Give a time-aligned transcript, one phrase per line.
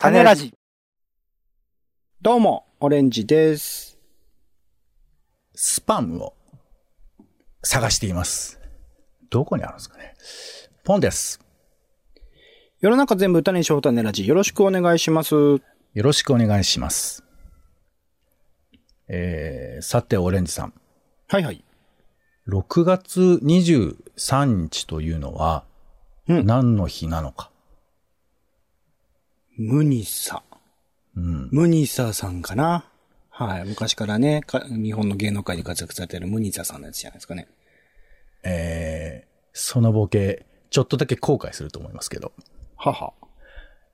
[0.00, 0.54] 種ラジ。
[2.22, 3.98] どうも、オレンジです。
[5.56, 6.34] スパムを
[7.64, 8.60] 探しています。
[9.28, 10.14] どこにあるんですかね。
[10.84, 11.40] ポンです。
[12.80, 14.24] 世の中全部種にしよう種ラジ。
[14.24, 15.34] よろしくお願いします。
[15.34, 15.60] よ
[15.94, 17.24] ろしくお願いします。
[19.08, 20.74] えー、さて、オレンジさん。
[21.26, 21.64] はいはい。
[22.46, 25.64] 6月23日というのは、
[26.28, 27.50] うん何の日なのか。
[29.58, 30.44] ムニサ。
[31.16, 31.48] うん。
[31.50, 32.88] ムニサさんかな？
[33.28, 33.64] はい。
[33.64, 37.48] 昔からね、か日本の芸能界で活躍されているムニサさんのやつじゃないですかね。
[38.44, 42.32] えー、そのボケ、ちょっとだけ後悔すると思いますけど。
[42.76, 43.12] はは。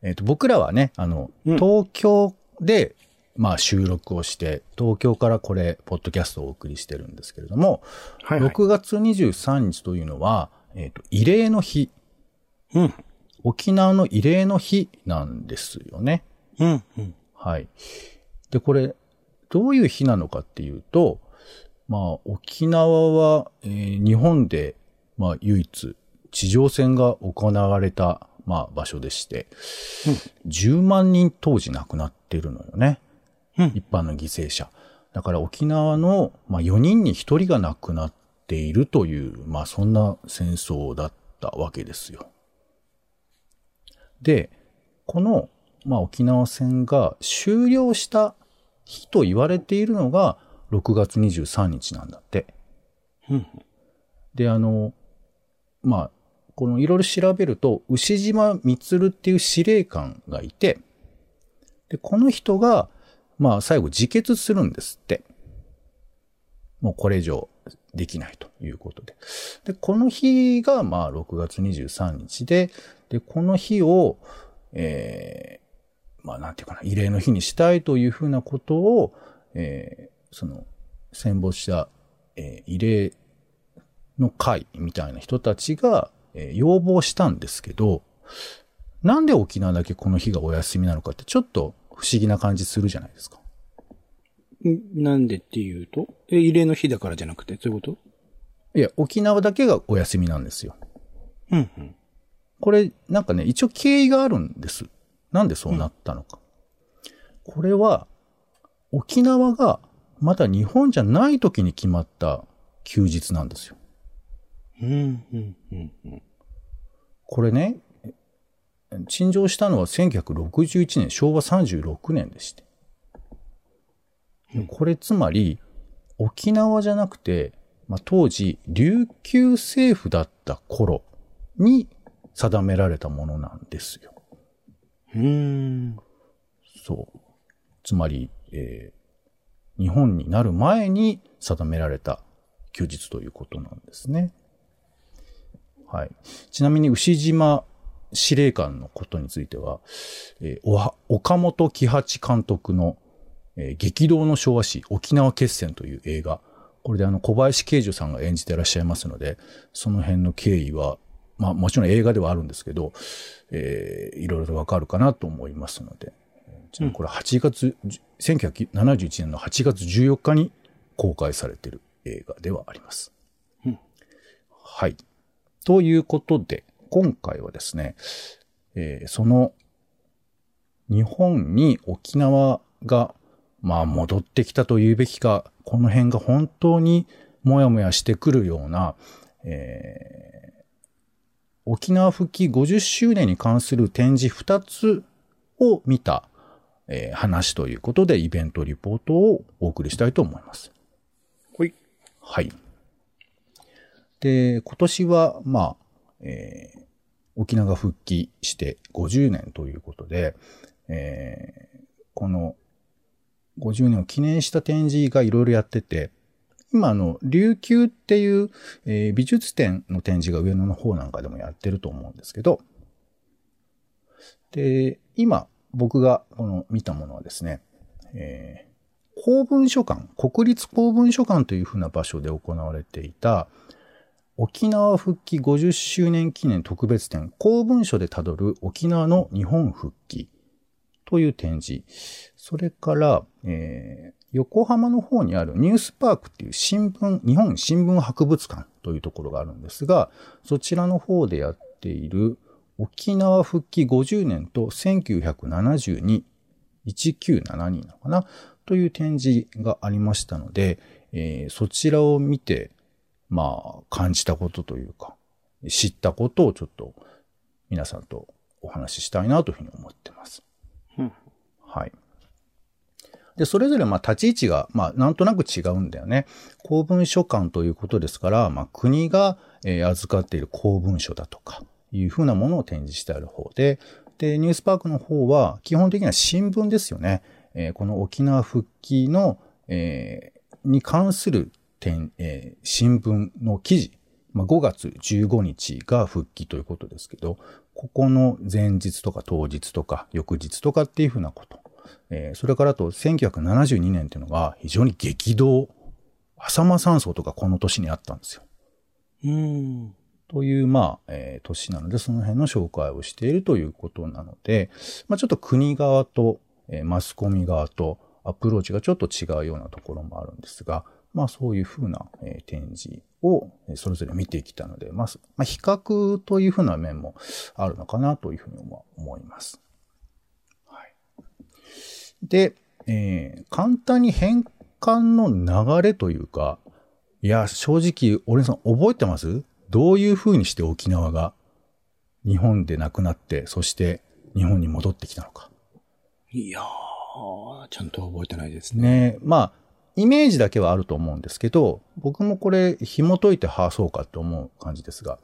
[0.03, 2.95] えっ、と、僕らはね、あの、うん東京で、
[3.37, 7.83] まあ収録をして、東京からこれ、ポッドキャストをお送りしてるんですけれども、
[8.23, 8.51] はいはい。
[8.51, 11.91] 6月23日というのは、えっ、と、慰霊の日、
[12.75, 12.95] うん。
[13.45, 16.25] 沖縄の慰霊の日なんですよね。
[16.59, 16.83] うん。
[16.99, 17.15] うん。
[17.35, 17.69] はい。
[18.51, 18.95] で、これ、
[19.51, 21.21] どういう日なのかっていうと、
[21.87, 24.75] まあ、沖縄は、えー日本で、
[25.19, 25.97] まあ、唯一、
[26.31, 29.47] 地上戦が行われた、まあ、場所でして、
[30.49, 32.99] 10万人当時亡くなってるのよね。
[33.59, 34.71] うん一般の犠牲者。
[35.13, 38.13] だから沖縄の、まあ、4人に1人が亡くなっ
[38.49, 42.27] ているという、まあ、そんな戦争だったわけですよ。
[44.25, 44.51] で、
[45.07, 45.49] この、
[45.87, 48.35] まあ、沖縄戦が終了した
[48.85, 50.37] 日と言われているのが
[50.73, 52.53] 6月23日なんだって。
[53.31, 53.47] うん
[54.35, 54.93] で、あの、
[55.83, 56.11] まあ、
[56.55, 60.79] このいろいろ調べると、牛島光っていう司令官がいて、
[61.89, 62.89] で、この人が、
[63.39, 65.23] まあ、最後自決するんですって。
[66.81, 67.49] もうこれ以上
[67.95, 69.15] できないということで。
[69.65, 72.71] で、この日が、まあ、6月23日で、
[73.15, 74.19] で、この日を、
[74.73, 79.15] えー、まあ、なんていうかな、慰霊の日にしたいというふうなことを、
[79.55, 80.67] えー、その、
[81.13, 81.89] 戦没した、
[82.35, 83.13] えー慰霊
[84.19, 88.03] の会みたいな人たちが、えー要望したんですけど、
[89.05, 93.39] なんで沖縄だけこの日がお休みなのかってちょっと不思議な感じするじゃないですか。
[94.65, 96.09] んなんでっていうと？
[96.29, 97.99] え、慰霊の日だからじゃなくて、そういうこと？
[98.77, 100.75] いや、沖縄だけがお休みなんですよ。
[101.53, 101.71] うん。
[101.79, 101.95] うん。
[102.61, 104.87] これ、なんかね、一応経緯があるんです。
[105.33, 106.39] なんでそうなったのか。
[107.43, 108.07] これは、
[108.93, 109.81] 沖縄が
[110.21, 112.45] まだ日本じゃない時に決まった
[112.85, 113.77] 休日なんですよ。
[114.83, 115.25] うん。
[115.33, 115.57] うん。
[115.73, 115.93] うん。
[116.05, 116.23] うん。
[117.27, 117.81] これね、
[119.09, 122.65] 陳情したのは1961年、昭和36年でして。
[124.69, 125.59] これつまり、
[126.19, 127.53] 沖縄じゃなくて、
[127.89, 131.03] まあ、当時、琉球政府だった頃
[131.59, 131.89] に
[132.35, 134.13] 定められたものなんですよ。
[135.15, 135.97] うん。
[136.85, 137.19] そう。
[137.83, 139.05] つまり、えー
[139.77, 142.21] 日本になる前に定められた
[142.71, 144.33] 休日ということなんですね。
[145.91, 146.11] はい。
[146.53, 147.65] ちなみに牛島
[148.13, 149.81] 司令官のことについては、
[150.41, 152.97] えーおは岡本喜八監督の、
[153.57, 156.41] えー激動の昭和史沖縄決戦という映画。
[156.85, 159.39] これであの小林慶樹さんが演じてらっしゃいますので、
[159.73, 160.99] その辺の経緯は、
[161.39, 162.93] まあもちろん映画ではあるんですけど、
[163.51, 166.13] えーいろいろとわかるかなと思いますので、
[166.73, 167.77] ちなみにこれ8月、
[168.21, 170.53] 1971年の8月14日に
[170.97, 173.13] 公開されている映画ではあります。
[173.67, 173.79] うん
[174.63, 174.97] はい。
[175.65, 177.97] ということで、今回はですね、
[178.75, 179.53] えーその
[180.91, 183.15] 日本に沖縄が、
[183.63, 187.07] まあ戻ってきたと言うべきか、この辺が本当に
[187.43, 188.95] もやもやしてくるような、
[189.45, 190.34] えー
[191.67, 195.03] 沖縄復帰50周年に関する展示2つ
[195.59, 196.29] を見た、
[196.89, 200.73] えー話ということでイベントリポートをお送りしたいと思います。
[201.55, 201.73] ほい。
[202.21, 202.53] はい。
[204.21, 205.77] で、今年は、まあ、
[206.21, 206.85] えー
[207.37, 210.37] 沖縄が復帰して50年ということで、
[210.89, 211.75] えー
[212.15, 212.55] この
[213.59, 216.11] 50年を記念した展示がいろいろやってて、
[216.75, 218.51] 今あの、琉球っていう、
[218.85, 222.61] えー美術展の展示が上野の方なんかでもやってると思うんですけど、
[224.51, 227.61] で、今僕がこの見たものはですね、
[228.13, 228.75] えー
[229.17, 233.47] 公文書館、国立公文書館というふうな場所で行われていた、
[234.37, 240.29] 沖縄復帰50周年記念特別展、公文書でたどる沖縄の日本復帰
[241.05, 241.85] という展示。
[242.37, 250.11] それから、えー横浜の方にあるニュースパークっていう新聞、日本新聞博物館というところがあるんですが、
[250.45, 252.37] そちらの方でやっている
[252.77, 256.25] 沖縄復帰50年と1972、
[256.85, 258.27] 1972なのかな
[258.67, 260.81] という展示がありましたので、
[261.13, 262.73] えー、そちらを見て、
[263.29, 265.15] まあ、感じたことというか、
[265.69, 266.93] 知ったことをちょっと
[267.71, 268.27] 皆さんと
[268.63, 270.43] お話ししたいなというふうに思ってます。
[270.99, 271.13] うん、
[271.65, 271.93] はい。
[273.37, 276.27] で、それぞれまあ立ち位置がまあなんとなく違うんだよね。
[276.63, 283.79] 公文書館ということですから、まあ国が、え、預かっている公文書だとかいうふうなものを展示してある方で、
[284.19, 287.23] で、ニュースパークの方は基本的には新聞ですよね。
[287.55, 289.39] えー、この沖縄復帰の、
[289.69, 291.51] えー、に関する
[291.81, 293.93] 点、えー、新聞の記事、
[294.33, 297.39] まあ、5月15日が復帰ということですけど、
[297.75, 301.64] ここの前日とか当日とか翌日とかっていうふうなこと。
[302.17, 305.69] えー、それからと1972年っていうのが非常に激動。
[306.37, 308.43] 浅間山荘とかこの年にあったんですよ。
[309.25, 309.95] うん。
[310.29, 314.71] という、まあ、えー、年なので、その辺の紹介をしているということなので、
[315.09, 320.85] まあ、ちょっと国側と、えー、マスコミ側とアプローチがちょっと違うようなところもあるんですが、
[321.15, 325.07] まあ、そういうふうな、えー、展示をそれぞれ見てきたので、まあ、
[325.37, 327.15] まあ、比較というふうな面も
[327.55, 328.59] あるのかなというふうに
[328.97, 329.64] 思います。
[332.29, 332.55] で、
[332.87, 334.45] えー、簡単に変
[334.81, 335.29] 換の
[335.79, 336.59] 流れというか、
[337.23, 339.45] いや、正直、俺さん覚えてます？
[339.71, 341.33] どういう風にして沖縄が
[342.27, 344.03] 日本で亡くなって、そして
[344.37, 345.51] 日本に戻ってきたのか。
[346.33, 348.83] いやー、ちゃんと覚えてないですね。
[349.13, 349.53] ねまあ、
[349.97, 355.19] イメージだけはあると思うんですけど、僕もこれ紐解いて話そうかって思う感じですが、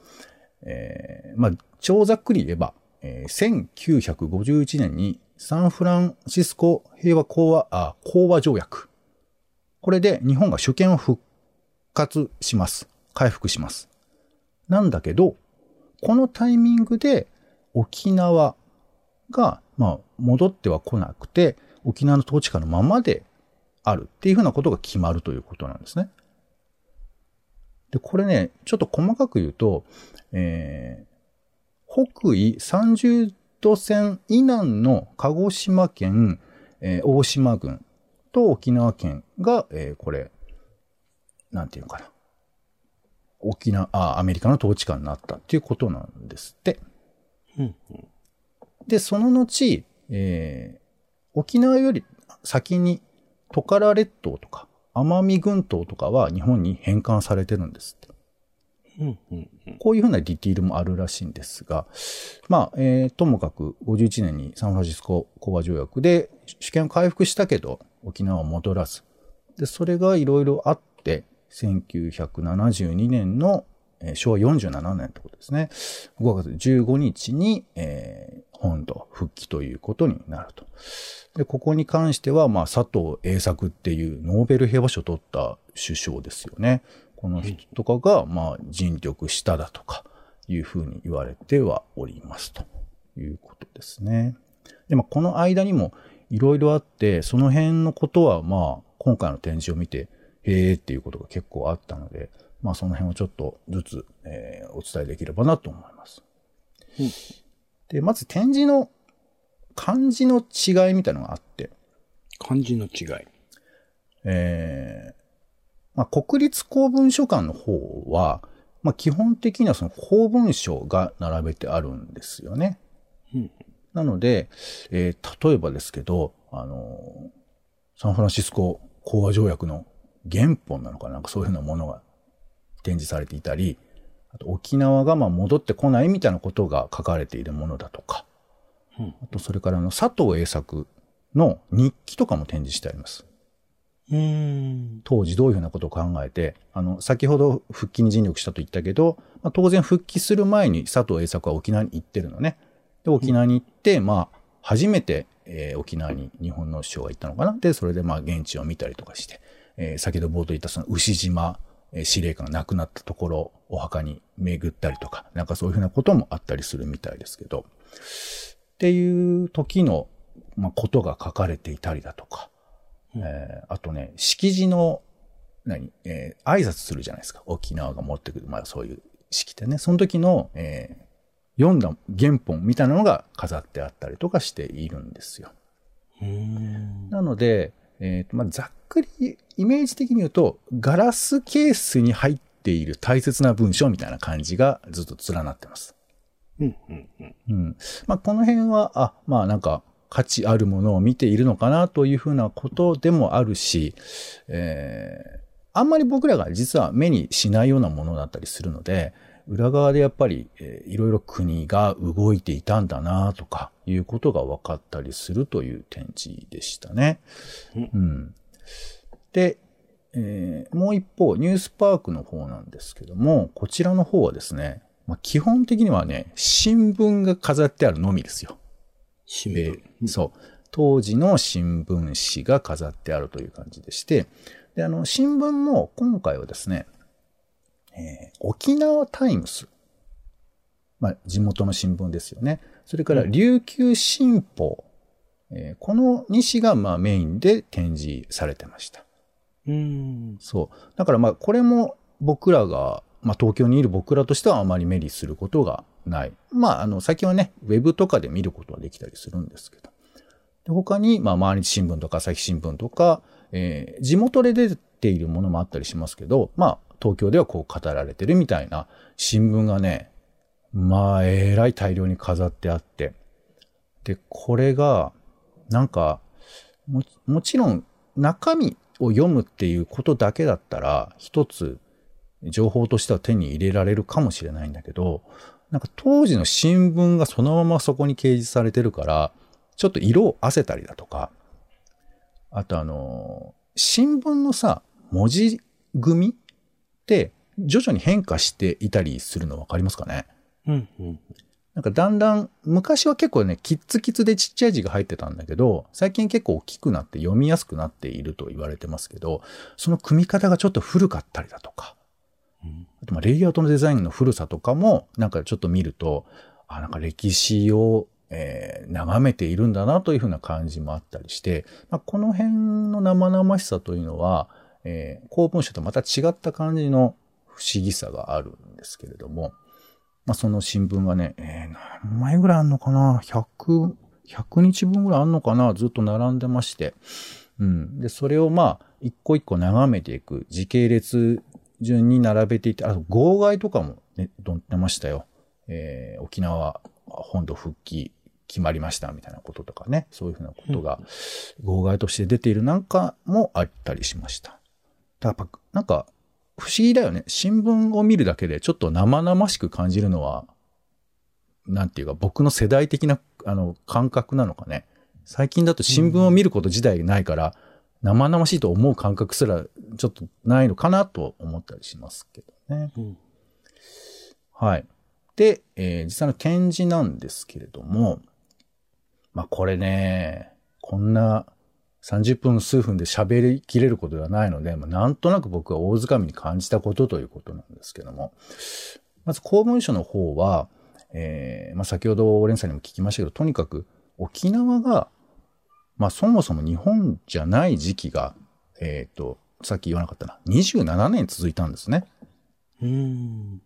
[0.62, 8.90] えー、まあ、超ざっくり言えば、えー、1951年にサンフランシスコ平和講和、あ、講和条約。
[9.80, 11.18] これで日本が主権を復
[11.94, 12.90] 活します。
[13.14, 13.88] 回復します。
[14.68, 15.36] なんだけど、
[16.02, 17.26] このタイミングで
[17.72, 18.54] 沖縄
[19.30, 23.22] が、まあ、戻っては来なくて、沖縄の統治下のままで
[23.82, 26.10] あるっていうふうなことが決まるということなんですね。
[27.92, 29.84] で、これね、ちょっと細かく言うと、
[30.32, 36.40] えー、北緯30都線以南の鹿児島県、
[36.80, 37.84] えー、大島郡
[38.32, 40.30] と沖縄県が、えー、これ、
[41.52, 42.10] なんていうのかな。
[43.40, 46.78] 沖縄、あ、アメリカの統治下になったっていうことなんですって。
[47.58, 47.74] うん
[48.86, 50.80] で、その後、えー、
[51.34, 52.04] 沖縄より
[52.42, 53.00] 先に
[53.52, 58.09] トカラ列島とか奄美群島とかは日本に返還されてるんですって。
[59.78, 61.86] こういうふうなディティールもあるらしいんですが、
[62.48, 69.02] まあ、えー、ともかく51年にサンフランシスコ講和条約で主権を回復したけど沖縄は戻らず、
[69.60, 73.66] で、それがいろいろあって、1972年の、
[74.00, 75.68] えー、昭和47年ってことですね。
[76.20, 80.64] 5月15日に、えー、本土復帰ということになると。
[81.34, 86.82] で、ここに関しては、まあ、佐藤栄作っていうノーベル平和賞を取った首相ですよね。
[87.20, 90.04] この人とかが、まあ、尽力しただとか、
[90.48, 92.64] いうふうに言われてはおりますと
[93.16, 94.36] いうことですね。
[94.88, 95.92] で、まあ、この間にも
[96.30, 100.08] いろいろあって、その辺のことは、まあ、今回の展示を見て、
[100.42, 102.30] へえっていうことが結構あったので、
[102.62, 106.22] まあ、その辺をちょっとずつ、えー、お伝えできればなと思います。
[106.98, 107.10] うん、
[107.90, 108.90] で、まず展示の
[109.74, 111.70] 漢字の違いみたいなのがあって。
[112.38, 113.26] 漢字の違い。
[114.24, 115.09] えー、
[115.94, 118.42] まあ、国立公文書館の方は、
[118.82, 122.78] まあ、基本的にはその公文書が並べてあるんですよね。
[123.34, 123.50] うん、
[123.92, 124.48] なので、
[124.90, 127.30] えー、例えばですけど、あの
[127.96, 129.86] サンフランシスコ講和条約の
[130.30, 132.02] 原本なのかなんかそういうふうなものが
[132.82, 133.78] 展示されていたり、
[134.32, 138.24] あと沖縄がまあ戻ってこないみたいなことが書かれているものだとか、
[138.98, 140.86] うん、あとそれからあの佐藤栄作
[141.34, 143.26] の日記とかも展示してあります。
[145.04, 152.58] 当時どういうふうなことを考えて、あの、先ほど復帰に尽力したと言ったけど、まあ、当然復帰する前に佐藤栄作は沖縄に行ってるのね。
[153.04, 157.56] で、沖縄に行って、うん、まあ、初めて、えー、沖縄に日本の首相が行ったのかな？
[157.58, 159.40] で、それでまあ現地を見たりとかして、
[159.76, 161.58] えー、先ほど冒頭言ったその牛島、
[161.92, 170.08] えー、司令官が亡くなったところ、お墓に巡ったりとか、なんかそういうふうなこともあったりするみたいですけど、っていう時の、
[170.56, 172.49] まあ、ことが書かれていたりだとか、
[173.16, 175.02] えー、あとね、式辞の、
[175.64, 177.42] 何、えー、挨拶するじゃないですか。
[177.46, 179.78] 沖縄が持ってくる、まあそういう式でね。
[179.78, 185.52] その時の、えー、読んだ原本みたいなのが飾ってあったりとかしているんですよ。
[187.10, 195.94] なので、えーとまあ、ざっくりイメージ的に言うと、ガラスケースに入っている大切な文章みたいな感じがずっと連なってます。
[196.58, 197.34] うん、うん、うん。
[197.48, 197.76] うん。
[198.06, 203.94] まあ、この辺は、あ、まあなんか、価値あるものを見ているのかなというふうなことでもあるし、
[204.48, 205.38] えー、
[205.72, 209.14] あんまり僕らが実は目にしないようなものだったりするので、
[209.46, 217.20] 裏側でやっぱり、えーいろいろ国が動いていたんだなとかいうことが分かったりするという展示でしたね。
[217.74, 218.34] うん。
[219.32, 219.58] で、
[220.12, 228.59] えーもう一方、ニュースパークの方なんですけども、こちらの方はですね、まあ、基本的にはね、新聞が飾ってあるのみですよ。
[229.32, 229.72] 新で
[230.02, 230.38] 聞。、そう。
[230.72, 234.26] 当時の新聞紙が飾ってあるという感じでして、
[234.74, 236.86] で、あの、新聞も今回はですね、
[237.96, 239.68] えー沖縄タイムス。
[240.98, 242.60] まあ、地元の新聞ですよね。
[242.84, 244.84] それから、琉球新報。
[245.52, 249.04] えーこの2紙が、まあ、メインで展示されてました。
[249.68, 250.38] うん。
[250.40, 250.92] そう。
[250.96, 256.32] だからまあこれも僕らが、まあ東京にいる僕らとしてはあまり目にすることがない。
[256.52, 259.90] まああの最近はね、ウェブとかで見ることはできたりするんですけど。
[260.64, 270.10] で他に、まあ毎日新聞とか朝日新聞とか、えー地元で出ているものもあったりしますけど、まあ東京ではこう語られてるみたいな新聞がね、
[270.72, 273.14] まあえらい大量に飾ってあって。
[274.04, 275.12] で、これが、
[275.68, 276.20] なんか、
[276.86, 277.84] ももちろん
[278.16, 281.78] 中身を読むっていうことだけだったら、一つ
[282.42, 285.22] 情報としては手に入れられるかもしれないんだけど、
[285.70, 289.32] なんか当時の新聞がそのままそこに掲示されてるから、
[289.76, 291.30] ちょっと色を褪せたりだとか、
[292.50, 295.60] あとあの、新聞のさ、文字
[296.00, 296.34] 組みっ
[297.06, 300.26] て徐々に変化していたりするの分かりますかね？
[300.66, 301.20] うん、うん。
[301.74, 309.42] なんかだんだん、昔は結構ね、キッツキツでちっちゃい字が入ってたんだけど、最近結構大きくなって読みやすくなっていると言われてますけど、
[309.76, 311.99] その組み方がちょっと古かったりだとか、うん
[313.02, 316.26] あとまあレイアウトのデザインの古さとかも、なんかちょっと見ると、
[316.68, 322.50] あ、なんか歴史を、えー眺めているんだなというふうな感じもあったりして、まあ、この辺
[322.90, 324.48] の生々しさというのは、
[324.84, 327.14] えー公文書とまた違った感じの
[327.46, 329.52] 不思議さがあるんですけれども、
[330.26, 331.74] まあ、その新聞がね、えー
[332.04, 333.94] 何枚ぐらいあんのかな ?100、
[334.28, 335.74] 100日分ぐらいあんのかな？
[335.74, 336.94] ずっと並んでまして。
[337.58, 338.00] うん。
[338.00, 341.42] で、それをまあ、一個一個眺めていく、時系列
[341.80, 345.26] 順に並べていって、あと、号外とかもね、載ってましたよ。
[345.68, 348.12] えー沖縄本土復帰
[348.46, 351.00] 決まりましたみたいなこととかね、そういうふうなことが、
[351.62, 354.58] 号外として出ているなんかもあったりしました。
[355.20, 356.06] だからやっぱ、なんか、
[356.58, 357.24] 不思議だよね。
[357.26, 360.44] 新聞を見るだけでちょっと生々しく感じるのは、
[361.66, 364.86] なんていうか僕の世代的なあの感覚なのかね。
[365.24, 367.54] 最近だと新聞を見ること自体ないから、
[368.02, 369.64] 生々しいと思う感覚すら
[369.96, 372.92] ちょっとないのかなと思ったりしますけどね。
[372.96, 373.18] うん
[374.60, 374.86] はい。
[375.36, 378.20] で、えー実際の展示なんですけれども、
[379.32, 380.52] まあこれね、
[380.82, 381.46] こんな
[382.02, 388.34] 30分数分で喋りきれることではないので、まあ、なんとなく僕は大掴みに感じたことということなんですけども、
[389.24, 390.68] まず公文書の方は、
[391.14, 393.86] えーまあ先ほどオレンさんにも聞きましたけど、とにかく
[394.18, 395.08] 沖縄が、
[396.00, 398.34] まあそもそも日本じゃない時期が、
[398.80, 402.06] えっ、と、さっき言わなかったな、27年続いたんですね。
[402.80, 403.60] うん。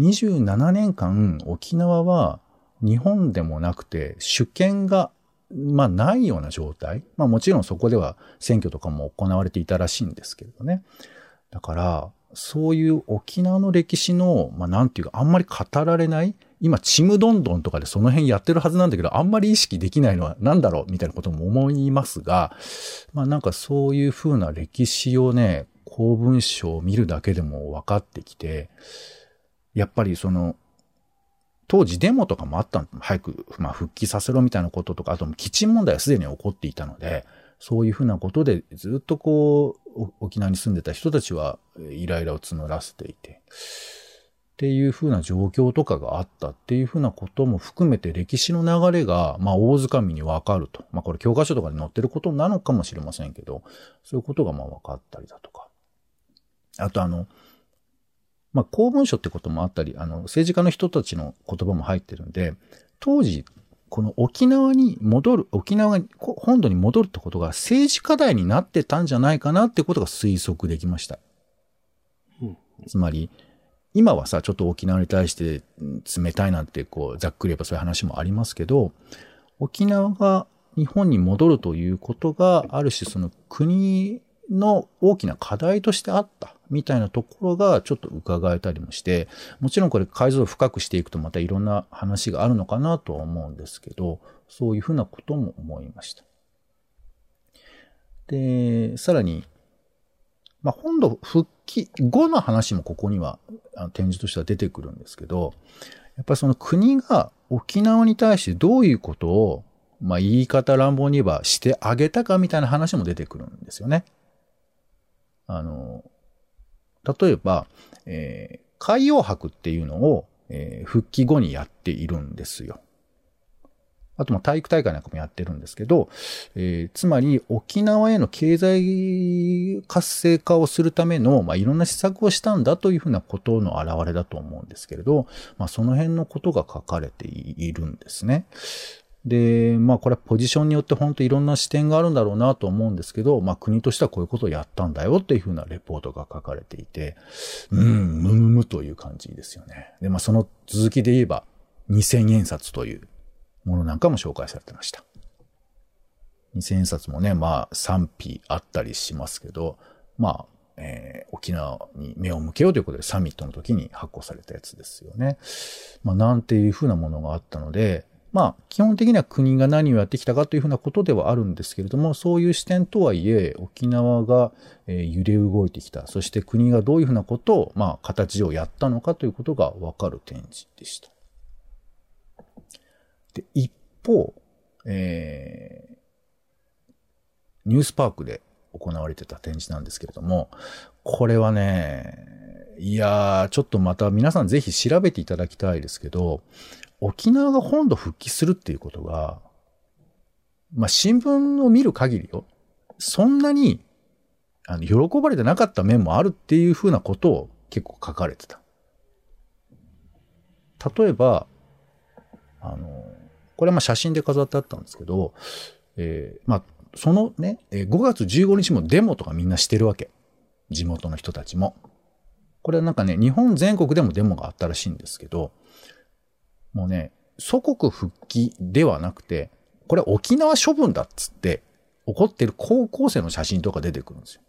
[0.00, 2.40] 27年間沖縄は
[2.82, 5.10] 日本でもなくて主権が
[5.54, 7.04] まあないような状態。
[7.16, 10.82] まあもちろんそこでは選挙とかも行われていたらしいんですけれどね。
[11.52, 22.56] だから、そういう沖縄の歴史の、まあなんていうかあんまり語られない今、ちむどんどんとかでその辺やってるはずなんだけど、あんまり意識できないのは何だろうみたいなことも思いますが、
[23.12, 28.70] まあなんかそういう風な歴史をね、公文書を見るだけでも分かってきて、
[29.74, 30.56] やっぱりその、
[31.68, 32.88] 当時デモとかもあったの。
[33.00, 37.24] 早く、まあ、復帰させろみたいなこととか、あと基地問題はすでに起こっていたので、
[37.58, 43.42] そういうふうなことでずっとこう、沖縄に住んでた人たちはイライラを募らせていて、
[44.56, 50.86] っていうふうな状況とかがあったっていうふうなことも含めて歴史の流れが、まあ、大掴みにわかると。
[50.92, 53.62] まあ、これ教科書とかに載ってることなのかもしれませんけど、
[54.02, 55.68] そういうことがまあ分かったりだとか。
[56.78, 57.26] あとあの、
[58.54, 62.54] まあ、公文書ってこともあったり、あの、政治家の人たちの言葉も入ってるんで、
[62.98, 63.44] 当時、
[63.90, 71.18] この沖縄に戻る、沖縄に、こ本土に戻るってことが政治課題になってたんじゃないかなってことが推測できました。
[72.40, 73.28] うんつまり、
[73.96, 75.62] 今はさ、ちょっと沖縄に対して
[76.22, 78.92] 冷たいなんて、こう、ざっくり言えばそういう話もありますけど、
[79.58, 86.52] 沖縄が日本に戻るということが、ある種その国の大きな課題としてあった。
[86.68, 89.28] みたいなところがちょっと伺えたりもして、
[89.60, 96.22] もちろんこれ解像度深くしていくとまたいろんな話があるのかなとは思うんですけど、そういうふうなことも思いました。
[98.26, 99.46] で、さらに、
[100.66, 103.38] まあ、本土復帰後の話もここには
[103.92, 105.54] 展示としては出てくるんですけど、
[106.16, 109.64] やっぱりその国が沖縄に対してどういうことを、
[110.00, 114.04] まあ、言い方乱暴に言えばしてあげたかみたいな話も出てくるんですよね。
[115.46, 116.02] あの、
[117.20, 117.68] 例えば、
[118.04, 122.80] えー海洋博っていうのを、えー復帰後にやっているんですよ。
[124.16, 126.08] あと、まあ体育大会なんかもやってるんですけど、
[126.54, 135.26] えーつまり沖縄への経済活性化をするための、まあ、いろんな施策をしたんだというふうなことの表れだと思うんですけれど、
[135.58, 138.46] まあ、その辺のことが書かれているんですね。
[139.26, 147.16] で、まあこれはポジションによって本当いろんな視点があるんだろうなと思うんですけど、まあ国としてはこういうことをやったんだよっていうふうなレポートが書かれていて、
[147.70, 149.94] うん、むむむという感じですよね。
[150.00, 151.42] で、まあその続きで言えば、
[151.90, 153.08] 2000円札という
[153.66, 155.04] ものなんかも紹介されてました。
[156.56, 159.76] 2000円札もね、まあ賛否あったりしますけど、
[160.16, 160.46] まあ、
[160.78, 165.36] えー沖縄に目を向けようということでサミットの時に発行されたやつですよね。
[166.02, 174.52] まあなんていうふうなものがあったので、まあ基本的には国が何をやってきたかというふうなことではあるんですけれども、そういう視点とはいえ、沖縄が、
[174.86, 176.06] え揺れ動いてきた。
[176.06, 181.15] そして国がどういうふうなことを、まあ形上やったのかということがわかる展示でした。
[183.36, 183.72] で、一
[184.04, 184.34] 方、
[184.84, 185.86] えー
[187.66, 188.40] ニュースパークで
[188.72, 190.50] 行われてた展示なんですけれども、
[191.02, 192.16] これはね、
[192.78, 196.42] いやー、ちょっとまた皆さんぜひ調べていただきたいですけど、
[197.00, 199.40] 沖縄が本土復帰するっていうことが、
[200.74, 202.44] まあ、新聞を見る限りよ、
[202.98, 203.84] そんなに、
[204.68, 208.60] あの、喜ばれてなかった面もあるっていうふうなことを結構書かれてた。
[210.96, 211.46] 例えば、
[212.60, 213.04] あの、
[213.56, 215.34] これはまあ写真で飾ってあったんですけど、
[215.96, 216.62] えーまあ、
[216.94, 220.10] そのね、5月15日もデモとかみんなしてるわけ。
[220.70, 221.76] 地元の人たちも。
[222.62, 225.52] これはなんかね、日本全国でもデモがあったらしいんですけど、
[226.72, 229.50] もうね、祖国復帰ではなくて、
[229.86, 231.62] これ沖縄処分だっつって、
[232.06, 234.42] 怒ってる高校生の写真とか出てくるんですよ。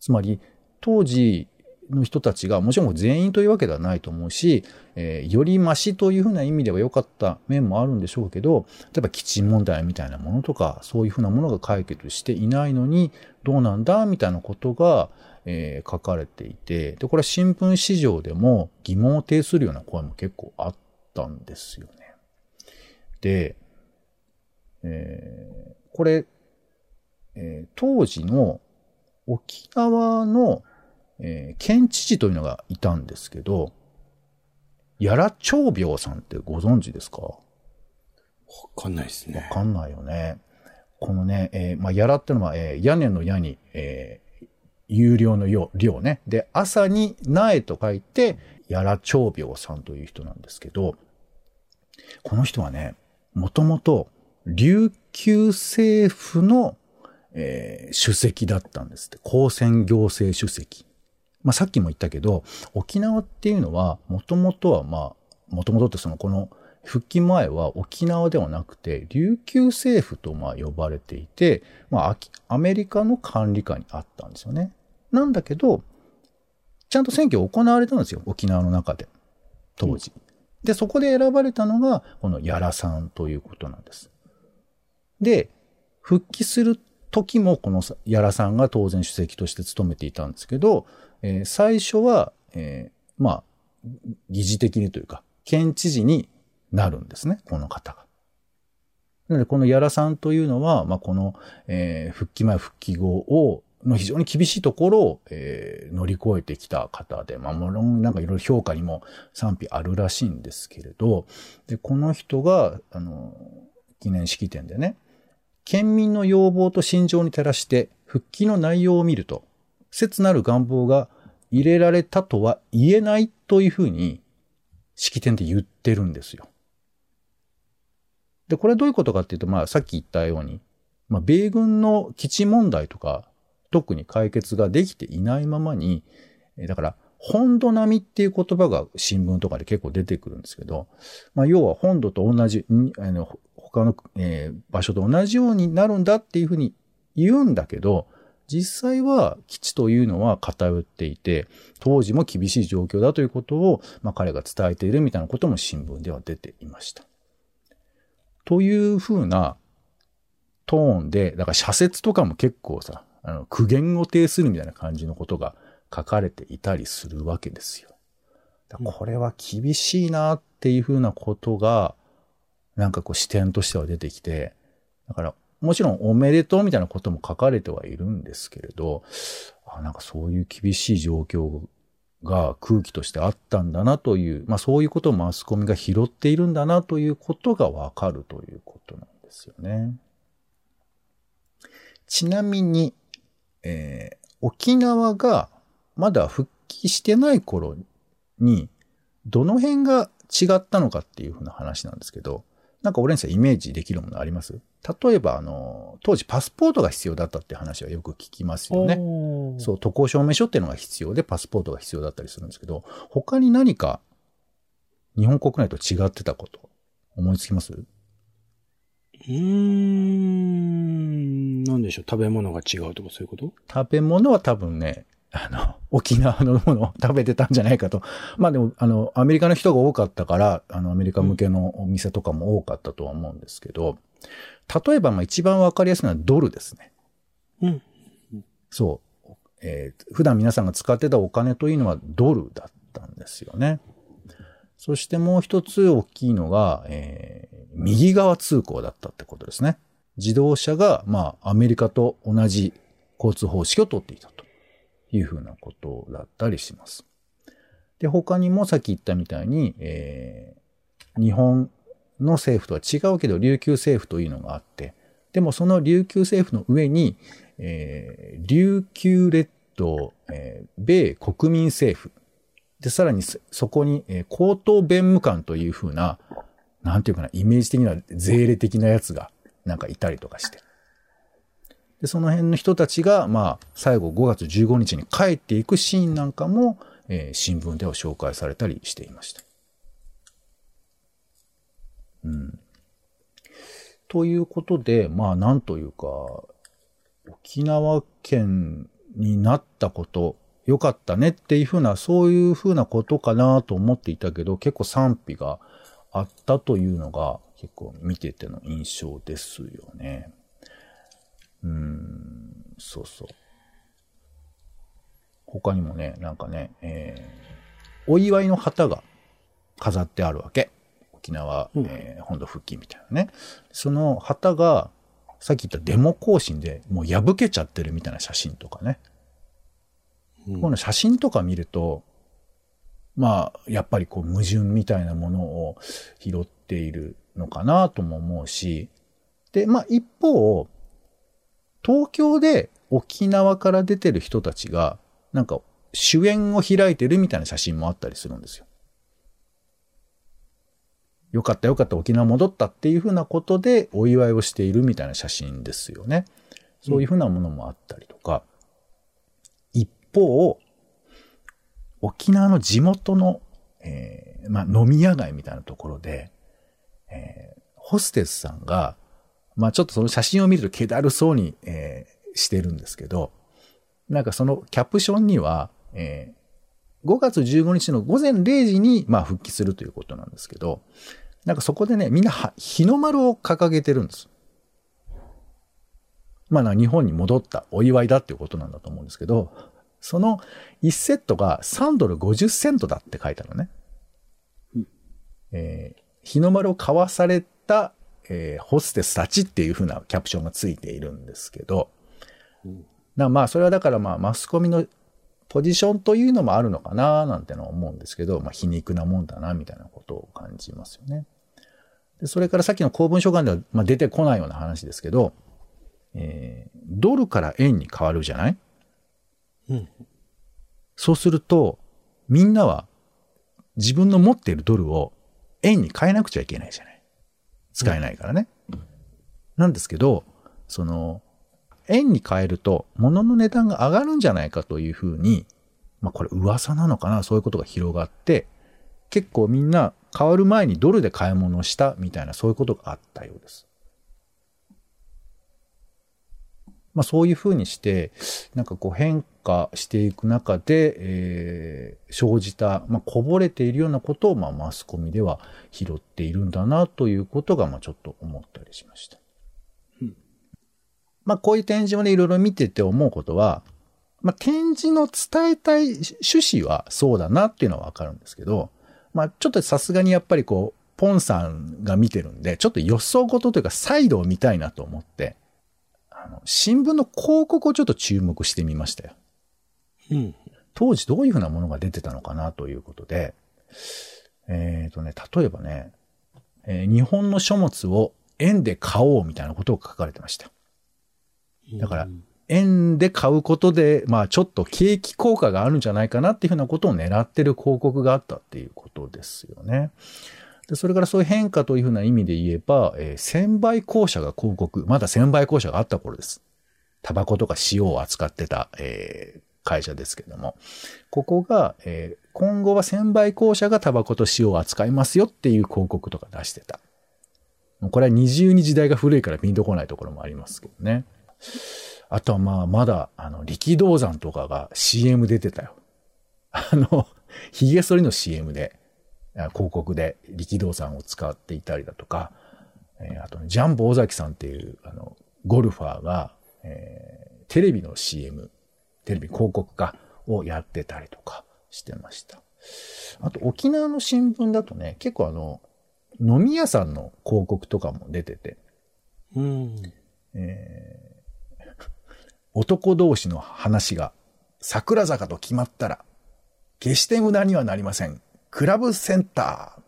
[0.00, 0.40] つまり、
[0.80, 1.48] 当時
[1.90, 4.64] の人たちが、もちろん全員というわけではないと思うし、
[4.96, 13.10] えーよりマシというふうな意味では良かった面もあるんでしょうけど、例えば基地問題みたいなものとか、そういうふうなものが解決していないのに、
[13.42, 15.10] どうなんだみたいなことが、
[15.44, 20.74] えー書かれていて、で、これは新聞市場でも疑問を呈するような声も結構あっ
[21.12, 22.14] たんですよね。
[23.20, 23.56] で、
[24.82, 26.24] えーこれ、
[27.36, 28.60] えー当時の
[29.26, 30.62] 沖縄の、
[31.20, 33.72] えー県知事というのがいたんですけど、
[34.98, 37.22] やら長病さんってご存知ですか？
[37.22, 37.38] わ
[38.76, 39.54] かんないですねわ。
[39.54, 40.38] かんないよね。
[41.00, 44.24] このね、えーまあ、やらってのは、えー屋根の屋に、えー
[44.86, 46.20] 有料のよ量ね。
[46.26, 50.96] で、朝に苗と書いて、やら長病さんという人なんですけど、
[52.22, 52.94] この人はね、
[53.32, 54.08] もともと
[54.46, 56.76] 琉球政府の、
[57.32, 59.18] えー主席だったんですって。
[59.22, 60.86] 公選行政主席。
[61.44, 66.48] まあ、さっきも言ったけど、沖縄っていうのは、もともとはまあ、もともとってその、この、
[66.82, 74.70] 復帰前は沖縄ではなくて、琉球政府とまあ呼ばれていて、まあ、アキアメリカの管理下にあったんですよね。
[75.10, 75.82] なんだけど、
[76.90, 79.08] ちゃんと選挙行われたんですよ、沖縄の中で。
[79.76, 80.12] 当時。
[80.62, 84.10] で、そこで選ばれたのが、このヤラさんということなんです。
[85.20, 85.50] で、
[86.00, 86.78] 復帰する
[87.10, 90.86] 時も、このヤラさんが当然主席として務めていたんですけど、
[91.24, 93.42] えー最初は、えーまあ、
[94.28, 96.28] 疑似的にというか、県知事に
[96.70, 98.04] なるんですね、この方が。
[99.28, 101.34] なので、このヤラさんというのは、まあ、この、
[101.66, 111.26] えー復帰前、復帰後を、の非常に厳しいところを、えー乗り越えてきた方で、まあ、もろんなんかいろいろ評価にも賛否あるらしいんですけれど、
[111.66, 113.34] で、この人が、あの、
[113.98, 114.98] 記念式典でね、
[115.64, 119.46] 県民の要望と心情に照らして、復帰の内容を見ると、
[119.96, 121.08] 切なる願望が
[121.52, 124.20] 入れられたとは言えないというふうに、
[124.96, 126.48] 式典で言ってるんですよ。
[128.48, 130.60] で、これはどういうことかっていうと、まあ、さっき言ったように、
[131.08, 133.30] まあ、米軍の基地問題とか、
[133.70, 136.02] 特に解決ができていないままに、
[136.58, 140.88] だから、本土並みっていう言葉が新聞とかで結構出てくるんですけど、
[141.34, 142.66] まあ、要は本土と同じ、
[142.98, 146.74] あの他の、えー場所と同じようになるんだっていうふうに
[147.16, 148.08] 言うんだけど、
[148.46, 151.46] 実際は基地というのは偏っていて、
[151.80, 157.04] 当時も厳しい状況だということを、まあ、彼が伝えているみたいなことも新聞では出ていました。
[158.44, 159.56] というふうな
[160.66, 165.54] トーンで、だから社説とかも結構さ、あの苦言を呈するみたいな感じのことが
[165.94, 167.88] 書かれていたりするわけですよ。
[168.82, 171.94] これは厳しいなっていうふうなことが、
[172.76, 174.52] なんかこう視点としては出てきて、
[175.08, 179.02] だからもちろんおめでとうみたいなことも書かれてはいるんですけれど、
[179.66, 181.62] あなんかそういう厳しい状況
[182.22, 189.94] が空気としてあったんだなという、まあそういうことをマスコミが拾っているんだなということがわかるということなんですよね。
[192.06, 192.94] ちなみに、
[193.62, 195.48] えー、沖縄が
[195.96, 197.76] まだ復帰してない頃
[198.38, 198.68] に、
[199.26, 202.44] どの辺が違ったのかっていうふうな話なんですけど、
[202.82, 204.60] なんかオレンジさんイメージできるものあります？
[205.02, 208.98] 例えば、あの、当時パスポートが必要だったって話はよく聞きますよね。
[209.58, 214.00] そう、渡航証明書っていうのが必要で、パスポートが必要だったりするんですけど、他に何か
[215.16, 216.68] 日本国内と違ってたこと
[217.16, 217.72] 思いつきます？
[217.72, 223.52] うーん、なんでしょう、食べ物が違うとかそういうこと？
[223.72, 228.02] 食べ物は多分ね、あの、沖縄のものを食べてたんじゃないかと。
[228.36, 233.98] まあでも、あの、アメリカの人が多かったから、あの、アメリカ向けのお店とかも多かったとは思うんですけど、
[234.86, 236.92] 例えば、まあ一番わかりやすいのはドルですね。
[237.62, 237.82] うん。
[238.70, 239.36] そう。
[239.62, 243.80] えー、普段皆さんが使ってたお金というのはドルだったんですよね。
[244.76, 249.78] そしてもう一つ大きいのが、えー、右側通行だったってことですね。
[250.16, 252.72] 自動車が、まあ、アメリカと同じ
[253.18, 254.44] 交通方式をとっていたと。
[255.16, 257.04] いうふうなことだったりします。
[258.00, 261.70] で、他にもさっき言ったみたいに、えー、日本
[262.20, 264.94] の政府とは違うけど、琉球政府というのがあって、
[265.32, 267.16] でもその琉球政府の上に、
[267.58, 272.12] えー、琉球列島、えー、米国民政府、
[272.80, 276.18] で、さらにそこに、えー、高等弁務官というふうな、
[276.82, 279.30] なんていうかな、イメージ的な税理的なやつが、
[279.64, 280.58] なんかいたりとかして。
[282.02, 289.42] で、その辺の人たちが、まあ、最後5月15日に帰っていくシーンなんかも、えー、新聞では紹介されたりしていました。
[292.24, 292.58] うん。
[294.08, 296.06] ということで、まあ、なんというか、
[297.28, 305.58] 沖縄県になったこと、良かったねっていうふうな、そういうふうなことかなと思っていたけど、結構賛否が
[306.12, 310.32] あったというのが、結構見てての印象ですよね。
[311.62, 313.28] うん、そうそう。
[315.46, 319.02] 他にもね、なんかね、えー、お祝いの旗が
[319.78, 320.70] 飾ってあるわけ。
[321.24, 323.30] 沖縄、うん、えー、本土復帰みたいなね。
[323.72, 324.90] その旗が、
[325.40, 328.98] さっき言ったデモ行進でもう破けちゃってるみたいな写真とかね。
[330.46, 332.02] うん、この写真とか見ると、
[333.16, 335.76] まあ、やっぱりこう矛盾みたいなものを
[336.18, 338.90] 拾っているのかなとも思うし、
[339.52, 340.68] で、まあ一方、
[341.82, 344.98] 東京で沖縄から出てる人たちが、
[345.32, 345.60] なんか
[345.92, 348.66] 主演を開いてるみたいな写真もあったりするんですよ。
[351.34, 356.26] よかったよかった沖縄戻ったっていうふうなことでお祝いをしているみたいな写真ですよね。
[356.80, 358.44] そういうふうなものもあったりとか。
[359.72, 360.60] 一方、
[362.00, 363.40] 沖縄の地元の、
[363.80, 366.30] えー、まあ、飲み屋街みたいなところで、
[367.10, 368.96] えー、ホステスさんが、
[369.56, 373.32] まあちょっとその写真を見ると気だるそうに、えー、してるんですけど、
[374.08, 380.80] なんかそのキャプションには、えー、5月15日の午前0時に、まあ復帰するということなんですけど、
[381.44, 384.28] なんかそこでね、みんな日の丸を掲げてるんです。
[386.50, 389.52] まあ日本に戻ったお祝いだっていうことなんだと思うんですけど、
[390.00, 390.40] その
[390.82, 393.70] 1セットが3ドル50セントだって書いてあるのね。
[395.52, 397.94] えー、日の丸を買わされた
[398.28, 401.90] えー、ホステスたちっていう風なキャプションがついているんですけど、
[402.64, 404.86] うん、まあそれはだからまあマスコミの
[405.48, 411.26] ポジションというのもあるのかななんてのは思うんですけど、まあ皮肉なもんだなみたいなことを感じますよね。
[412.20, 415.32] でそれからさっきの公文書館では、まあ、出てこないような話ですけど、
[416.14, 418.56] えー、ドルから円に変わるじゃない、
[419.70, 419.88] うん、
[420.96, 421.78] そうすると、
[422.28, 422.86] みんなは
[423.76, 425.12] 自分の持っているドルを
[425.62, 427.02] 円に変えなくちゃいけないじゃない？
[427.72, 428.46] 使えないからね。
[429.56, 430.24] なんですけど、
[430.68, 431.22] その、
[431.88, 435.44] 円に変えると物の値段が上がるんじゃないかというふうに、
[436.00, 437.22] まあこれ噂なのかな？
[437.22, 438.46] そういうことが広がって、
[439.10, 443.66] 結構みんな変わる前にドルで買い物をしたみたいなそういうことがあったようです。
[446.94, 448.12] まあそういうふうにして、
[448.54, 455.40] なんかこう変化していく中で、えー生じた、まあこぼれているようなことを、まあマスコミでは
[455.72, 459.18] 拾っているんだなということが、まあちょっと思ったりしました。
[461.24, 463.62] まあこういう展示をね、いろいろ見てて思うことは、
[464.22, 468.70] まあ展示の伝えたい趣旨はそうだなっていうのはわかるんですけど、
[469.14, 475.36] まあちょっとさすがにやっぱりこう、ポンさんが見てるんで、ちょっと予想事というかサイドを見たいなと思って、
[476.10, 479.14] あの、新聞の広告をちょっと注目してみましたよ。
[480.10, 480.34] うん。
[480.74, 483.34] 当時どういうふうなものが出てたのかなということで、
[484.48, 485.92] えっ、とね、例えばね、
[486.66, 490.50] えー日本の書物を円で買おうみたいなことを書かれてました。
[491.78, 492.08] だから
[492.48, 499.90] 円で買うことで、まあちょっと景気効果があるんじゃないかなっていうふうなことを狙ってる広告があったっていうことですよね。
[500.68, 506.42] で、それからそういう変化というふうな意味で言えば、えー専売公社が広告、まだ専売公社があった頃です。
[507.02, 510.56] タバコとか塩を扱ってた、えー会社ですけども、
[511.08, 516.80] ここが、えー今後は専売公社がタバコと塩を扱いますよっていう広告とか出してた。
[517.90, 521.04] これは二重に時代が古いからピンとこないところもありますけどね。
[522.14, 525.74] あとはまあ、まだ、あの、力道山とかが CM 出てたよ。
[526.52, 527.08] あの、
[527.50, 528.78] 髭剃りの CM で、
[529.36, 532.30] あ広告で力道山を使っていたりだとか、
[533.00, 538.50] えーあとね、ジャンボ尾崎さんっていう、あの、ゴルファーが、えーテレビの CM、
[539.04, 539.96] テレビ広告か
[540.28, 542.40] をやってたりとかしてました。
[543.20, 545.60] あと、沖縄の新聞だとね、結構あの、
[546.20, 548.56] 飲み屋さんの広告とかも出てて、
[549.34, 549.76] うん。
[552.54, 554.12] 男同士の話が
[554.60, 556.04] 桜坂と決まったら、
[556.78, 558.22] 決して無駄にはなりません。
[558.50, 559.84] クラブセンターっ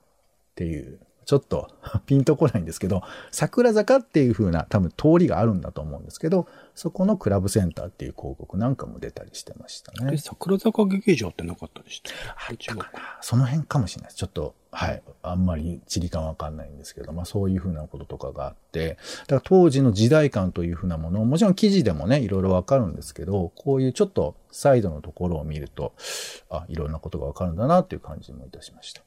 [0.57, 1.73] ていう、ちょっと
[2.07, 10.17] ピンとこないんですけど、桜坂っていう風な多分通りがあるんだと思うんですけど、そこのクラブセンターっていう広告なんかも出たりしてましたねえ、。
[10.19, 12.11] 桜坂劇場ってなかったでした？
[12.31, 14.19] あったかなその辺かもしれないです。
[14.19, 15.03] ちょっと、はい。
[15.23, 25.93] あんまり地理感わかんないんですけど、まあそういうふうなこととかがあって、だから当時の時代感というふうなものを、もちろん記事でもね、いろいろわかるんですけど、こういうちょっとサイドのところを見ると、
[26.51, 29.03] あ、いろんなことがわかるんだなっていう感じもいたしました。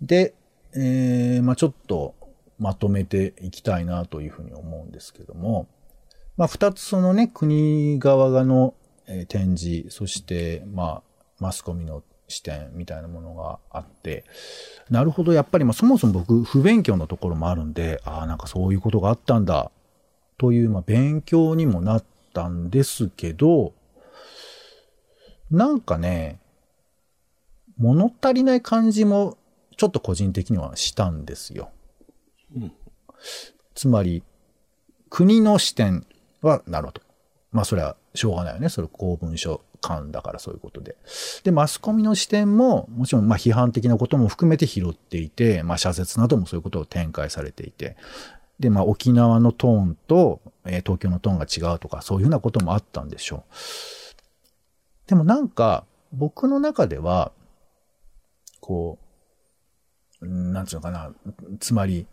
[0.00, 0.34] で、
[0.74, 2.14] えー、まあちょっと
[2.58, 5.68] まとめていきたいなというふうに思うんですけども、
[6.36, 8.74] まあ二つそのね、国側がの、
[9.28, 11.02] 展示、そして、まあ、
[11.38, 14.24] マスコミの視点みたいなものがあって、
[14.90, 19.70] なるほど、やっぱりまあそもそも僕不勉強のところもあるんで、ああ、なんかそういうことがあったんだ、
[20.36, 23.72] という、まあ勉強にもなったんですけど、
[25.50, 26.38] なんかね、
[27.78, 29.37] 物足りない感じも
[29.78, 31.70] ちょっと個人的にはしたんですよ。
[33.74, 34.24] つまり、
[35.08, 36.04] 国の視点
[36.42, 37.00] は、なるほど。
[37.52, 38.68] まあそれはしょうがないよね。
[38.68, 40.96] それ公文書館だからそういうことで。
[41.44, 47.96] で、マスコミの視点も、もちろんまあ批判的なことも含めて拾っていて、まあ社説などもそういうことを展開されていて、
[48.58, 53.42] で、まあ沖縄のトーンと、えー東京のトーンが違うとか、そういうふうなこともあったんでしょう。
[55.06, 57.30] でもなんか、僕の中では、
[58.60, 59.07] こう、うん
[60.20, 61.12] なんつうのかな、
[61.60, 62.06] つまり、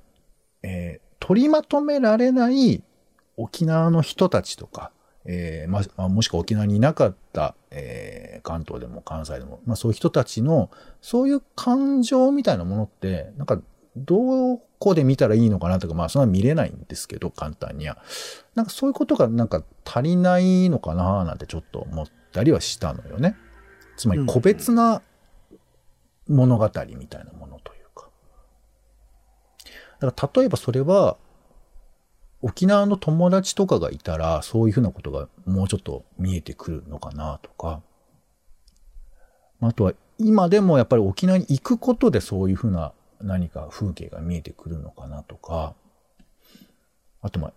[0.63, 2.83] えー取りまとめられない
[3.35, 4.91] 沖縄の人たちとか、
[5.25, 10.69] えーままあ、もしくは沖縄にいなかった、えー関東でも関西でも、まあそういう人たちの、
[11.01, 13.59] そういう感情みたいなものって、なんか、
[13.95, 17.97] どこで見たらいいのかなとか、まあそんな見れないんですけど、簡単には。
[18.53, 23.35] なんかそういうことがなんか足りないのかななんてちょっと思ったりはしたのよね。
[23.97, 25.01] つまり個別な
[26.27, 27.74] 物語みたいなものというか。
[30.05, 31.17] だから例えばそれは、
[32.41, 37.81] 沖縄の友達とかがいたら、そういうふうなことがもうちょっと見えてくるのかなとか。
[39.61, 45.73] あとは、今でもやっぱり沖縄に行くことでそういうふうな何か風景が見えてくるのかなとか。
[47.21, 47.53] あと、まあ、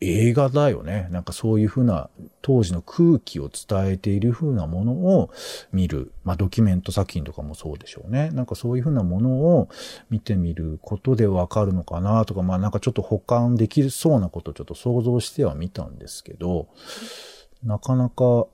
[0.00, 1.08] 映画だよね。
[1.10, 2.08] なんかそういうふうな
[2.40, 5.30] 当時の空気を伝えているふうなものを
[5.72, 6.12] 見る。
[6.22, 8.30] まあドキュメント作品とかもそうでしょうね。
[8.30, 9.68] なんかそういうふうなものを
[10.08, 16.68] 見てみることでわかるのかなとか、まあなんかちょっと保管できそうなことをちょっと想像してはみたんですけど、
[17.64, 18.46] なかなか、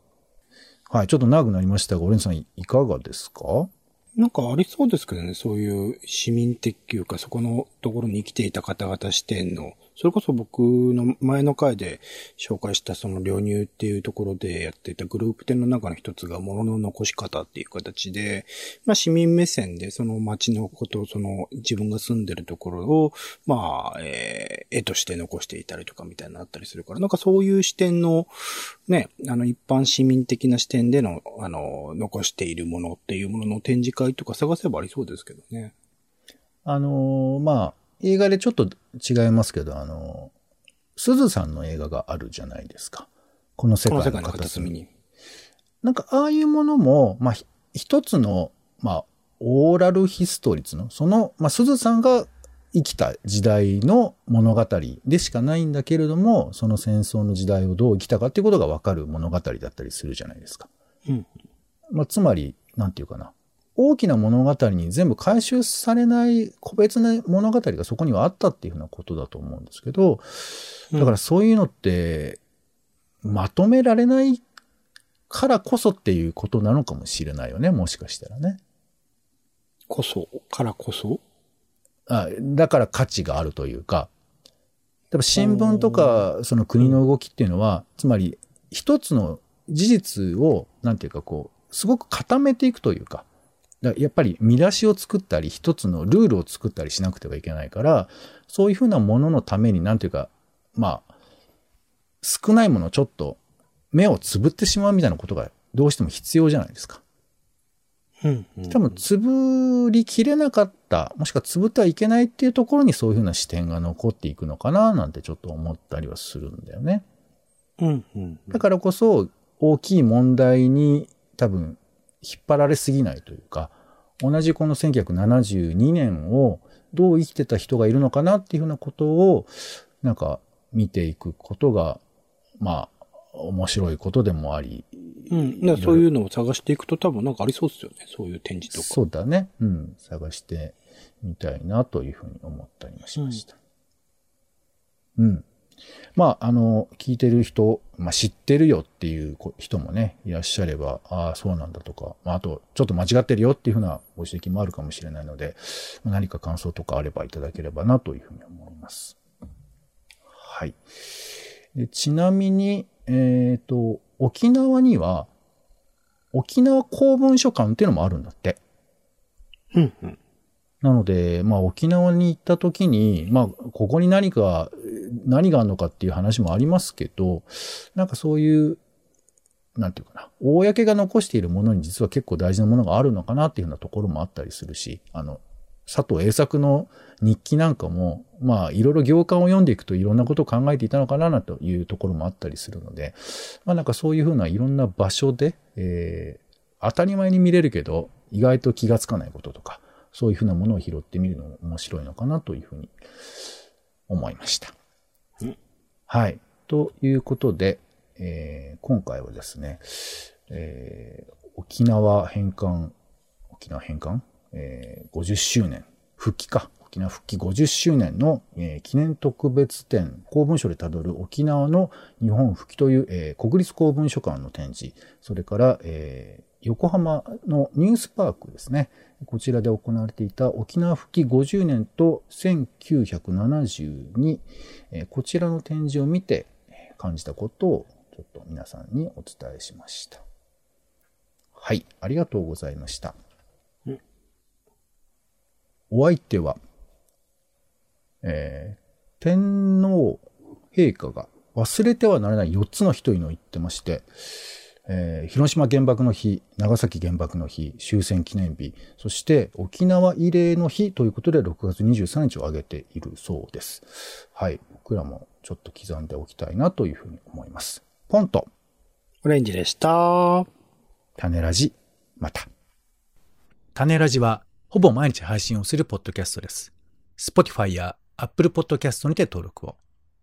[0.91, 3.69] はい、ちょっと長くなりましたが、オレンさんいかがですか？
[4.17, 12.01] なんかありそうですけどね、そういう市民的いうか、そこのところに生きていた方々視点のそれこそ僕の前の回で
[12.37, 18.45] 紹介したその流入っていうところでやっていたグループ展の中の一つが物の残し方っていう形で、
[18.87, 23.13] まあ市民目線でその街のこと、その自分が住んでるところを、
[23.47, 28.27] まあ、えー、絵として残していたりとかみたいなのあったりするから、なんかそういう視点の、
[28.89, 35.73] ね、あの一般市民的な視点での、あの、残しているものっていうものの展示会とか探せばありそうですけどね。
[36.65, 43.09] あのー、まあ、映画でちょっと違いますけど、あのー、鈴さんの映画があるじゃないですか。
[43.57, 44.89] この世界の片隅に。
[45.83, 47.35] なんか、ああいうものも、まあ、
[47.73, 49.05] 一つの、まあ、
[49.41, 52.27] オーラルヒストリーの、その、まあ、鈴さんが
[52.73, 54.67] 生きた時代の物語
[55.05, 60.69] でしかないんだけれども、その戦争の時代をどう生きたかっていうことがわかる物語だったりするじゃないですか。
[61.09, 61.27] うん。
[61.93, 63.33] まあ、つまり、なんていうかな。
[63.77, 70.21] 大きな物語に全部回収されない個別な物語がそこにはあったっていうふうなことだと思うんですけど、
[70.93, 72.39] だからそういうのって、
[73.23, 74.41] まとめられない
[75.29, 78.59] からこそっていうことなのかもしれないよね、もしかしたらね。
[79.89, 81.21] こそ、からこそ？
[82.09, 84.09] あだから価値があるというか、
[85.11, 88.39] 多分新聞とかその国の動きっていうのは、つまり
[88.71, 93.25] 一つの事実を、なんていうかこう、すごく固めていくというか、
[93.97, 98.09] やっぱり見出しを作ったり、一つのルールを作ったりしなくてはいけないから、
[98.47, 100.29] そういうふうなもののために、なんていうか、
[100.75, 101.15] まあ、
[102.23, 103.37] 少ないものちょっと
[103.93, 107.01] 目をつぶってしまうみたいなことがどうしても必要じゃないですか。
[108.25, 117.05] うん、うん、多分、つぶりきれなかった、もしくはつぶってはいけないっていうところにそういうふうな視点が残っていくのかな、なんてちょっと思ったりはするんだよね。
[117.81, 118.39] うん、うん。
[118.49, 119.29] だからこそ、
[119.61, 121.77] 大きい問題に多分
[122.25, 123.71] 引っ張られすぎないというか、
[124.19, 126.61] 同じこの1972年を
[126.93, 129.47] どう生きてた人がいるのかなっていうふうなことを、
[130.03, 130.41] なんか
[130.73, 132.01] 見ていくことが、
[132.61, 134.85] まあ、面白いことでもあり。
[135.31, 135.77] うん。
[135.79, 138.07] そういうのを探していくと多分なんかありそうですよね。
[138.07, 138.95] そういう展示とか。
[138.95, 139.51] そうだね。
[139.61, 139.95] うん。
[139.99, 140.75] 探して
[141.23, 143.57] みたいなというふうに思ったりもしました。
[145.19, 145.45] うん、うん
[146.15, 155.57] まあ、あの、聞いてる人、まあ、知ってるよっていう人もね、いらっしゃれば、ああ、そうなんだとか、まあ、あと、ちょっと間違ってるよっていうふうなご指摘もあるかもしれないので、
[156.05, 159.19] 何か感想とかあればいただければなというふうに思います。
[160.21, 160.75] はい。
[161.75, 165.27] でちなみに、えっ、ー、と、沖縄には、
[166.33, 168.59] 沖縄公文書館っていうのもあるんだって。
[169.75, 170.19] うんうん。
[170.83, 174.71] なので、まあ沖縄に行った時に、まあここに何か、
[175.27, 177.43] 何があるのかっていう話もありますけど、
[177.95, 178.79] なんかそういう、
[179.77, 185.41] なんていうかな、公が残しているものに実は結構大事なものがあるのかなっていうようなところもあったりするし、あの、
[185.87, 186.89] 佐藤栄作の
[187.21, 193.15] 日記なんかも、まあ、いろいろ行間を読んでいくといろんなことを考えていたのかなというところもあったりするので、
[193.65, 199.81] まあなんかそういうふうないろんな場所で、えー、当たり前に見れるけど、意外と気がつかないこととか、
[200.13, 202.89] そういうふうなものを拾ってみるのも面白いのかなというふうに
[204.09, 204.75] 思いました。
[206.07, 206.39] はい。
[206.69, 207.79] ということで、
[208.19, 209.79] えー、今回はですね、
[210.51, 212.93] えー、沖縄返還、
[213.51, 215.85] 沖縄返還、えー、50周年、
[216.17, 216.71] 復帰か。
[216.87, 221.91] 沖縄復帰50周年の、えー、記念特別展、公文書でたどる沖縄の
[222.23, 228.91] 日本復帰という、えー、国立公文書館の展示、それから、えー、横浜のニュースパークですね。
[229.27, 234.41] こちらで行われていた沖縄復帰50年と1972、
[235.09, 236.47] こちらの展示を見て
[236.99, 240.21] 感じたことをちょっと皆さんにお伝えしました。
[241.53, 243.15] はい、ありがとうございました。
[245.91, 246.57] お相手は、
[248.23, 248.83] えー、
[249.21, 250.21] 天皇
[250.77, 254.03] 陛下が忘れてはならない4つの人の言ってまして、
[254.87, 264.29] えー、広島原爆の日、長崎原爆の日、終戦記念日、そして沖縄慰霊の日ということで6月23日を挙げているそうです。
[264.35, 264.61] はい。
[264.73, 267.83] 僕らもちょっと刻んでおきたいなというふうに思います。
[268.09, 268.47] ポンと。
[269.25, 270.45] オレンジでした。
[271.17, 271.73] 種ラジ、
[272.19, 272.47] また。
[273.73, 276.75] 種ラジは、ほぼ毎日配信をするポッドキャストです。
[277.17, 279.77] Spotify や Apple Podcast にて登録を。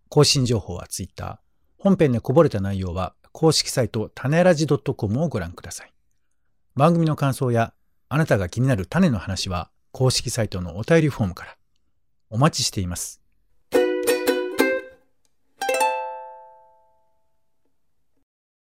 [0.10, 1.40] 更新情報は Twitter。
[1.80, 5.94] 本編でこぼれた内容は公式サイト種ラジ .com をご覧ください。
[6.76, 7.74] 番組の感想や
[8.10, 11.58] あなたが気になる種の話は公式サイトのお便りフォームから
[12.30, 13.21] お待ちしています。